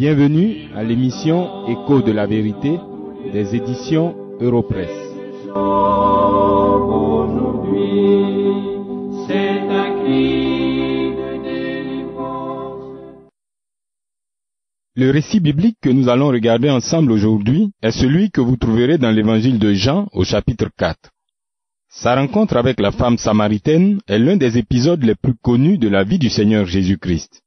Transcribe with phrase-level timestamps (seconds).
[0.00, 2.78] Bienvenue à l'émission Écho de la vérité
[3.34, 4.88] des éditions Europresse.
[14.96, 19.10] Le récit biblique que nous allons regarder ensemble aujourd'hui est celui que vous trouverez dans
[19.10, 20.96] l'évangile de Jean au chapitre 4.
[21.90, 26.04] Sa rencontre avec la femme samaritaine est l'un des épisodes les plus connus de la
[26.04, 27.42] vie du Seigneur Jésus-Christ.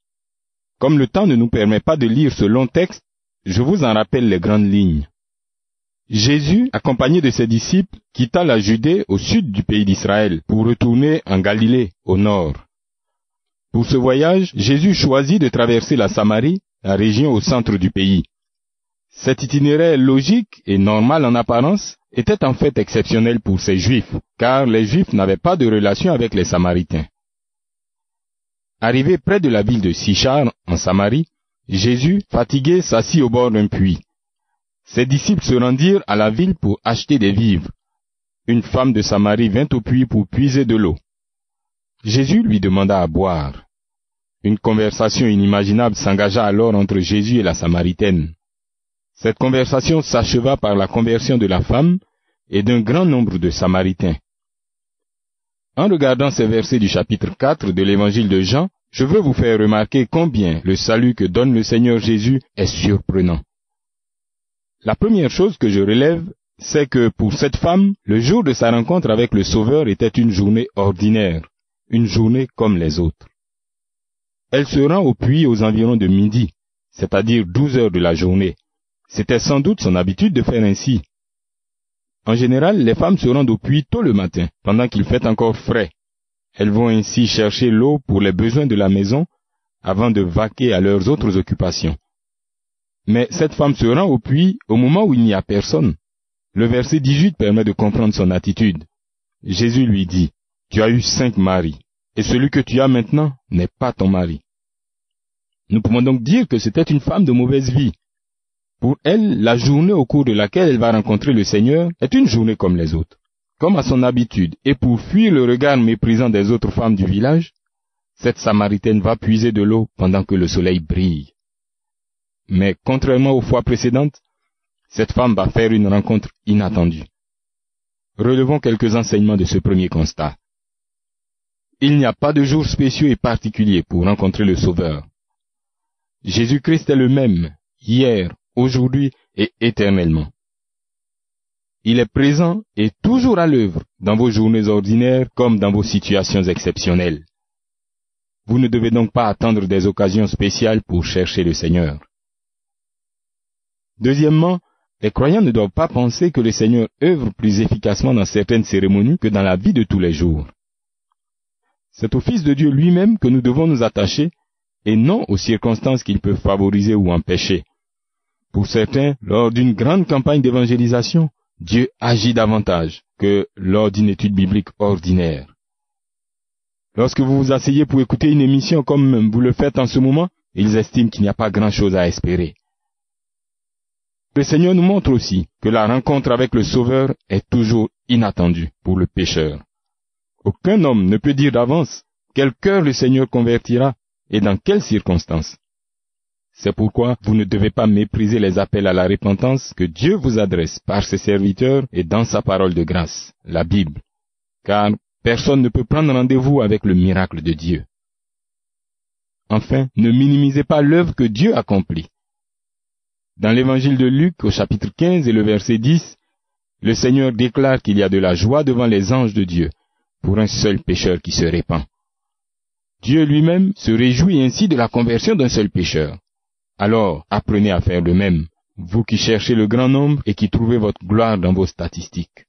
[0.84, 3.04] Comme le temps ne nous permet pas de lire ce long texte,
[3.46, 5.08] je vous en rappelle les grandes lignes.
[6.09, 11.22] Jésus, accompagné de ses disciples, quitta la Judée au sud du pays d'Israël pour retourner
[11.26, 12.56] en Galilée au nord.
[13.72, 18.26] Pour ce voyage, Jésus choisit de traverser la Samarie, la région au centre du pays.
[19.09, 24.66] Cet itinéraire logique et normal en apparence était en fait exceptionnel pour ces Juifs, car
[24.66, 27.06] les Juifs n'avaient pas de relation avec les Samaritains.
[28.84, 31.28] Arrivé près de la ville de Sichar, en Samarie,
[31.70, 34.02] Jésus, fatigué, s'assit au bord d'un puits.
[34.84, 37.72] Ses disciples se rendirent à la ville pour acheter des vivres.
[38.45, 40.98] Une femme de Samarie vint au puits pour puiser de l'eau.
[42.04, 43.64] Jésus lui demanda à boire.
[44.44, 48.34] Une conversation inimaginable s'engagea alors entre Jésus et la Samaritaine.
[49.14, 52.00] Cette conversation s'acheva par la conversion de la femme
[52.50, 54.17] et d'un grand nombre de Samaritains.
[55.76, 59.58] En regardant ces versets du chapitre 4 de l'évangile de Jean, je veux vous faire
[59.58, 63.42] remarquer combien le salut que donne le Seigneur Jésus est surprenant.
[64.84, 66.24] La première chose que je relève,
[66.60, 70.30] c'est que pour cette femme, le jour de sa rencontre avec le Sauveur était une
[70.30, 71.42] journée ordinaire,
[71.90, 73.28] une journée comme les autres.
[74.52, 76.52] Elle se rend au puits aux environs de midi,
[76.92, 78.56] c'est-à-dire douze heures de la journée.
[79.08, 81.02] C'était sans doute son habitude de faire ainsi.
[82.26, 85.58] En général, les femmes se rendent au puits tôt le matin, pendant qu'il fait encore
[85.58, 85.92] frais.
[86.54, 89.26] Elles vont ainsi chercher l'eau pour les besoins de la maison,
[89.82, 91.98] avant de vaquer à leurs autres occupations.
[93.08, 95.95] Mais cette femme se rend au puits au moment où il n'y a personne.
[96.54, 98.86] Le verset 18 permet de comprendre son attitude.
[99.44, 100.32] Jésus lui dit,
[100.70, 101.80] Tu as eu cinq maris,
[102.16, 104.39] et celui que tu as maintenant n'est pas ton mari.
[105.70, 107.92] Nous pouvons donc dire que c'était une femme de mauvaise vie,
[108.83, 112.27] pour elle, la journée au cours de laquelle elle va rencontrer le Seigneur est une
[112.27, 113.17] journée comme les autres.
[113.58, 117.54] Comme à son habitude, et pour fuir le regard méprisant des autres femmes du village,
[118.16, 121.32] cette Samaritaine va puiser de l'eau pendant que le soleil brille.
[122.49, 124.20] Mais contrairement aux fois précédentes,
[124.89, 127.05] cette femme va faire une rencontre inattendue.
[128.18, 130.36] Relevons quelques enseignements de ce premier constat.
[131.80, 135.07] Il n'y a pas de jour spéciaux et particulier pour rencontrer le Sauveur.
[136.25, 140.30] Jésus-Christ est le même, hier, aujourd'hui et éternellement.
[141.83, 146.44] Il est présent et toujours à l'œuvre dans vos journées ordinaires comme dans vos situations
[146.44, 147.25] exceptionnelles.
[148.45, 152.00] Vous ne devez donc pas attendre des occasions spéciales pour chercher le Seigneur.
[154.00, 154.59] Deuxièmement,
[155.01, 159.18] les croyants ne doivent pas penser que le Seigneur œuvre plus efficacement dans certaines cérémonies
[159.18, 160.47] que dans la vie de tous les jours.
[161.91, 164.31] C'est au Fils de Dieu lui-même que nous devons nous attacher
[164.85, 167.63] et non aux circonstances qu'il peut favoriser ou empêcher.
[168.53, 174.69] Pour certains, lors d'une grande campagne d'évangélisation, Dieu agit davantage que lors d'une étude biblique
[174.77, 175.47] ordinaire.
[176.95, 180.30] Lorsque vous vous asseyez pour écouter une émission comme vous le faites en ce moment,
[180.53, 182.53] ils estiment qu'il n'y a pas grand-chose à espérer.
[184.36, 188.97] Le Seigneur nous montre aussi que la rencontre avec le Sauveur est toujours inattendue pour
[188.97, 189.63] le pécheur.
[190.44, 192.03] Aucun homme ne peut dire d'avance
[192.35, 193.95] quel cœur le Seigneur convertira
[194.30, 195.57] et dans quelles circonstances.
[196.56, 200.38] C'est pourquoi vous ne devez pas mépriser les appels à la repentance que Dieu vous
[200.38, 204.01] adresse par ses serviteurs et dans sa parole de grâce, la Bible.
[204.63, 204.91] Car
[205.24, 207.86] personne ne peut prendre rendez-vous avec le miracle de Dieu.
[209.50, 212.07] Enfin, ne minimisez pas l'œuvre que Dieu accomplit.
[213.38, 216.18] Dans l'évangile de Luc au chapitre 15 et le verset 10,
[216.81, 219.69] le Seigneur déclare qu'il y a de la joie devant les anges de Dieu
[220.21, 221.83] pour un seul pécheur qui se répand.
[223.01, 226.17] Dieu lui-même se réjouit ainsi de la conversion d'un seul pécheur.
[226.77, 228.47] Alors apprenez à faire de même,
[228.77, 232.47] vous qui cherchez le grand nombre et qui trouvez votre gloire dans vos statistiques.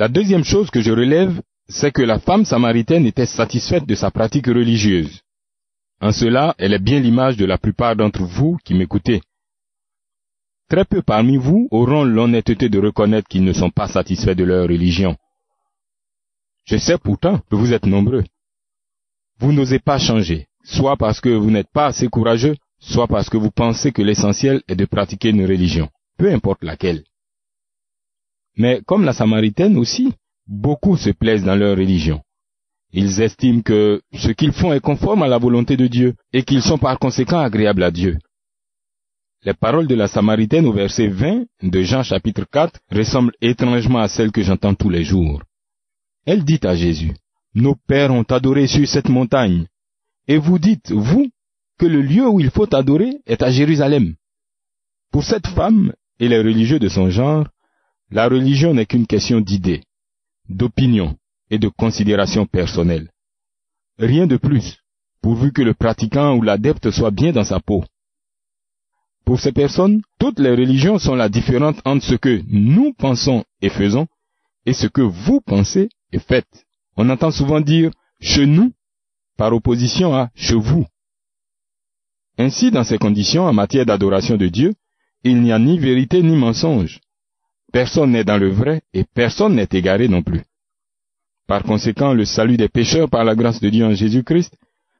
[0.00, 4.10] La deuxième chose que je relève, c'est que la femme samaritaine était satisfaite de sa
[4.10, 5.20] pratique religieuse.
[6.00, 9.20] En cela, elle est bien l'image de la plupart d'entre vous qui m'écoutez.
[10.70, 14.62] Très peu parmi vous auront l'honnêteté de reconnaître qu'ils ne sont pas satisfaits de leur
[14.68, 15.18] religion.
[16.64, 18.24] Je sais pourtant que vous êtes nombreux.
[19.38, 23.36] Vous n'osez pas changer, soit parce que vous n'êtes pas assez courageux, soit parce que
[23.36, 27.04] vous pensez que l'essentiel est de pratiquer une religion, peu importe laquelle.
[28.56, 30.12] Mais comme la Samaritaine aussi,
[30.46, 32.20] beaucoup se plaisent dans leur religion.
[32.92, 36.62] Ils estiment que ce qu'ils font est conforme à la volonté de Dieu et qu'ils
[36.62, 38.18] sont par conséquent agréables à Dieu.
[39.42, 44.08] Les paroles de la Samaritaine au verset 20 de Jean chapitre 4 ressemblent étrangement à
[44.08, 45.42] celles que j'entends tous les jours.
[46.26, 47.14] Elle dit à Jésus,
[47.54, 49.66] Nos pères ont adoré sur cette montagne,
[50.28, 51.30] et vous dites, vous,
[51.78, 54.14] que le lieu où il faut adorer est à Jérusalem.
[55.10, 57.48] Pour cette femme et les religieux de son genre,
[58.10, 59.82] la religion n'est qu'une question d'idées,
[60.48, 61.16] d'opinion
[61.50, 63.10] et de considération personnelle.
[63.98, 64.78] Rien de plus,
[65.22, 67.84] pourvu que le pratiquant ou l'adepte soit bien dans sa peau.
[69.24, 73.68] Pour ces personnes, toutes les religions sont la différence entre ce que nous pensons et
[73.68, 74.06] faisons
[74.66, 76.66] et ce que vous pensez et faites.
[76.96, 77.90] On entend souvent dire
[78.20, 78.72] chez nous
[79.36, 80.86] par opposition à chez vous.
[82.38, 84.74] Ainsi, dans ces conditions, en matière d'adoration de Dieu,
[85.22, 87.00] il n'y a ni vérité ni mensonge.
[87.72, 90.42] Personne n'est dans le vrai et personne n'est égaré non plus.
[91.46, 94.56] Par conséquent, le salut des pécheurs par la grâce de Dieu en Jésus-Christ,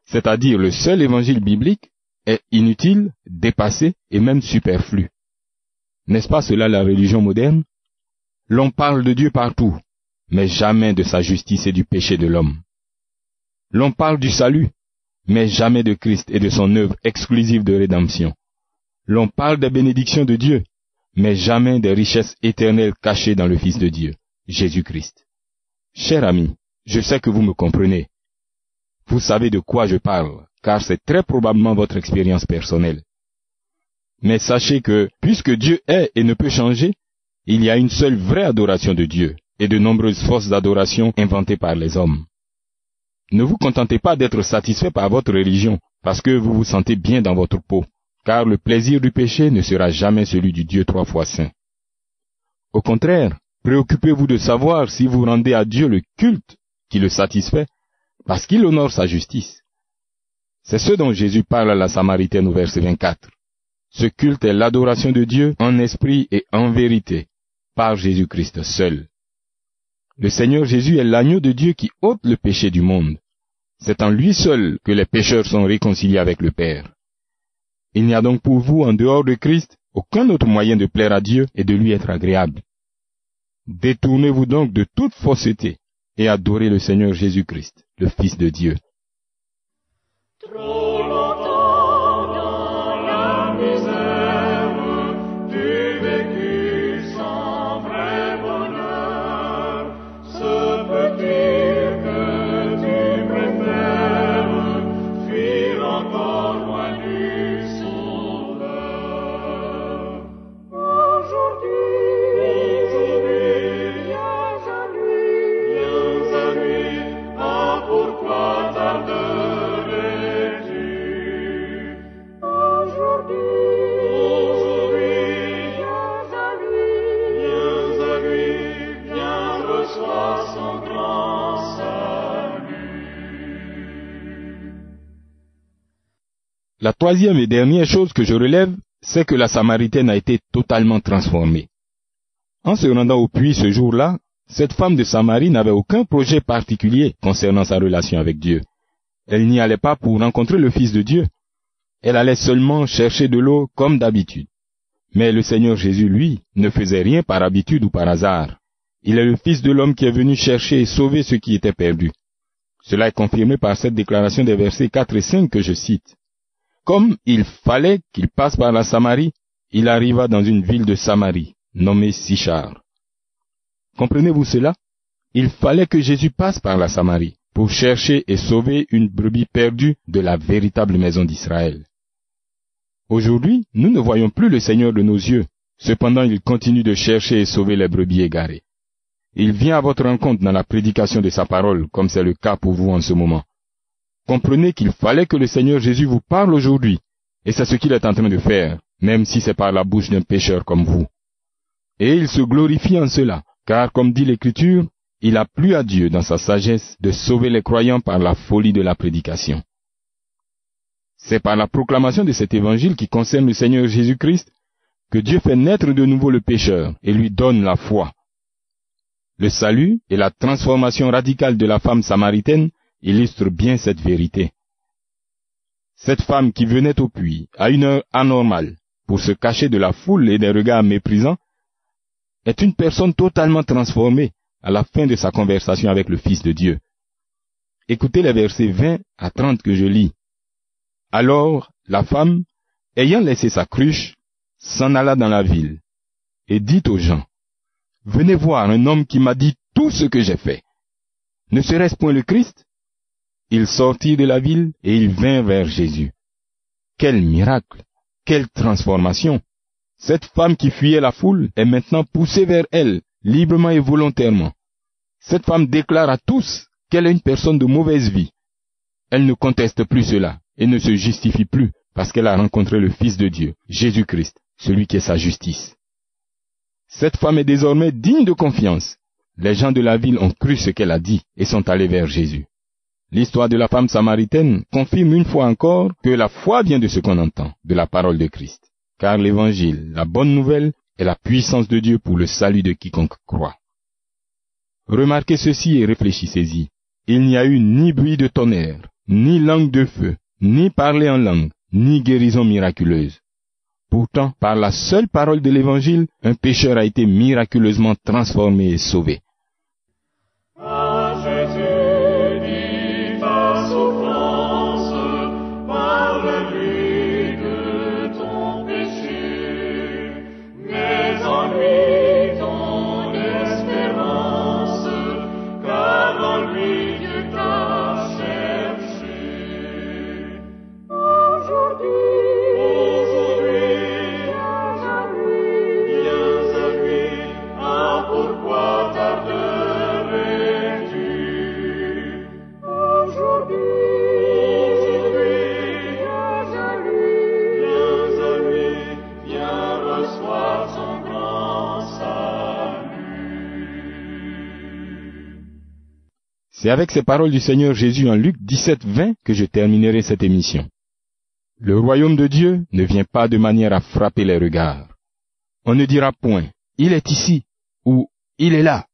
[0.07, 1.91] c'est-à-dire le seul évangile biblique,
[2.27, 5.11] est inutile, dépassé et même superflu.
[6.07, 7.65] N'est-ce pas cela la religion moderne?
[8.49, 9.79] L'on parle de Dieu partout,
[10.29, 12.61] mais jamais de sa justice et du péché de l'homme.
[13.71, 14.69] L'on parle du salut,
[15.29, 18.35] mais jamais de Christ et de son œuvre exclusive de rédemption.
[19.07, 20.65] L'on parle des bénédictions de Dieu,
[21.15, 24.15] mais jamais des richesses éternelles cachées dans le Fils de Dieu,
[24.47, 25.27] Jésus-Christ.
[25.95, 28.09] Cher ami, je sais que vous me comprenez.
[29.07, 33.03] Vous savez de quoi je parle car c'est très probablement votre expérience personnelle.
[34.23, 36.95] Mais sachez que, puisque Dieu est et ne peut changer,
[37.47, 41.57] il y a une seule vraie adoration de Dieu et de nombreuses forces d'adoration inventées
[41.57, 42.27] par les hommes.
[43.33, 47.23] Ne vous contentez pas d'être satisfait par votre religion parce que vous vous sentez bien
[47.23, 47.85] dans votre peau,
[48.25, 51.51] car le plaisir du péché ne sera jamais celui du Dieu trois fois saint.
[52.73, 56.57] Au contraire, préoccupez-vous de savoir si vous rendez à Dieu le culte
[56.89, 57.67] qui le satisfait,
[58.27, 59.63] parce qu'il honore sa justice.
[60.63, 63.29] C'est ce dont Jésus parle à la Samaritaine au verset 24.
[63.91, 67.27] Ce culte est l'adoration de Dieu en esprit et en vérité,
[67.75, 69.09] par Jésus-Christ seul.
[70.17, 73.17] Le Seigneur Jésus est l'agneau de Dieu qui ôte le péché du monde.
[73.79, 76.93] C'est en lui seul que les pécheurs sont réconciliés avec le Père.
[77.95, 81.13] Il n'y a donc pour vous, en dehors de Christ, aucun autre moyen de plaire
[81.13, 82.63] à Dieu et de lui être agréable.
[83.67, 85.79] Détournez-vous donc de toute fausseté
[86.17, 88.77] et adorez le Seigneur Jésus-Christ, le Fils de Dieu.
[136.91, 140.99] La troisième et dernière chose que je relève, c'est que la Samaritaine a été totalement
[140.99, 141.69] transformée.
[142.65, 144.19] En se rendant au puits ce jour-là,
[144.49, 148.63] cette femme de Samarie n'avait aucun projet particulier concernant sa relation avec Dieu.
[149.29, 151.29] Elle n'y allait pas pour rencontrer le Fils de Dieu.
[152.03, 154.49] Elle allait seulement chercher de l'eau comme d'habitude.
[155.15, 158.59] Mais le Seigneur Jésus, lui, ne faisait rien par habitude ou par hasard.
[159.05, 161.73] Il est le Fils de l'homme qui est venu chercher et sauver ce qui était
[161.73, 162.11] perdu.
[162.83, 166.17] Cela est confirmé par cette déclaration des versets 4 et 5 que je cite.
[166.85, 169.33] Comme il fallait qu'il passe par la Samarie,
[169.71, 172.83] il arriva dans une ville de Samarie, nommée Sichar.
[173.97, 174.75] Comprenez-vous cela?
[175.35, 179.97] Il fallait que Jésus passe par la Samarie pour chercher et sauver une brebis perdue
[180.09, 181.85] de la véritable maison d'Israël.
[183.09, 185.45] Aujourd'hui, nous ne voyons plus le Seigneur de nos yeux,
[185.79, 188.63] cependant il continue de chercher et sauver les brebis égarées.
[189.35, 192.57] Il vient à votre rencontre dans la prédication de sa parole, comme c'est le cas
[192.57, 193.45] pour vous en ce moment.
[194.27, 196.99] Comprenez qu'il fallait que le Seigneur Jésus vous parle aujourd'hui,
[197.45, 200.11] et c'est ce qu'il est en train de faire, même si c'est par la bouche
[200.11, 201.07] d'un pécheur comme vous.
[201.99, 204.87] Et il se glorifie en cela, car comme dit l'Écriture,
[205.21, 208.73] il a plu à Dieu dans sa sagesse de sauver les croyants par la folie
[208.73, 209.63] de la prédication.
[211.19, 214.51] C'est par la proclamation de cet évangile qui concerne le Seigneur Jésus-Christ
[215.11, 218.13] que Dieu fait naître de nouveau le pécheur et lui donne la foi.
[219.39, 222.71] Le salut et la transformation radicale de la femme samaritaine
[223.03, 224.53] illustrent bien cette vérité.
[225.97, 228.77] Cette femme qui venait au puits à une heure anormale
[229.07, 231.37] pour se cacher de la foule et des regards méprisants
[232.47, 236.53] est une personne totalement transformée à la fin de sa conversation avec le Fils de
[236.53, 236.79] Dieu.
[237.89, 240.13] Écoutez les versets 20 à 30 que je lis.
[241.13, 242.45] Alors la femme,
[242.97, 244.15] ayant laissé sa cruche,
[244.59, 245.81] s'en alla dans la ville
[246.49, 247.25] et dit aux gens,
[248.05, 250.63] Venez voir un homme qui m'a dit tout ce que j'ai fait.
[251.51, 252.65] Ne serait-ce point le Christ?
[253.53, 256.13] Il sortit de la ville et il vint vers Jésus.
[256.99, 257.83] Quel miracle
[258.25, 259.41] Quelle transformation
[259.99, 264.53] Cette femme qui fuyait la foule est maintenant poussée vers elle, librement et volontairement.
[265.19, 268.31] Cette femme déclare à tous qu'elle est une personne de mauvaise vie.
[269.11, 272.91] Elle ne conteste plus cela et ne se justifie plus parce qu'elle a rencontré le
[272.91, 275.75] Fils de Dieu, Jésus-Christ, celui qui est sa justice.
[276.87, 278.97] Cette femme est désormais digne de confiance.
[279.37, 282.07] Les gens de la ville ont cru ce qu'elle a dit et sont allés vers
[282.07, 282.47] Jésus.
[283.13, 287.01] L'histoire de la femme samaritaine confirme une fois encore que la foi vient de ce
[287.01, 288.63] qu'on entend, de la parole de Christ.
[288.99, 293.17] Car l'évangile, la bonne nouvelle, est la puissance de Dieu pour le salut de quiconque
[293.27, 293.57] croit.
[294.87, 296.69] Remarquez ceci et réfléchissez-y.
[297.09, 301.19] Il n'y a eu ni bruit de tonnerre, ni langue de feu, ni parler en
[301.19, 303.19] langue, ni guérison miraculeuse.
[303.91, 309.21] Pourtant, par la seule parole de l'Évangile, un pécheur a été miraculeusement transformé et sauvé.
[356.61, 360.23] C'est avec ces paroles du Seigneur Jésus en Luc 17, 20 que je terminerai cette
[360.23, 360.69] émission.
[361.59, 364.87] Le royaume de Dieu ne vient pas de manière à frapper les regards.
[365.65, 367.45] On ne dira point, il est ici
[367.87, 368.87] ou il est là,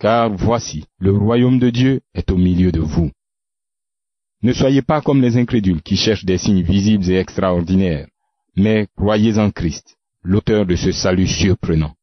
[0.00, 3.12] car voici, le royaume de Dieu est au milieu de vous.
[4.42, 8.08] Ne soyez pas comme les incrédules qui cherchent des signes visibles et extraordinaires,
[8.56, 11.94] mais croyez en Christ, l'auteur de ce salut surprenant.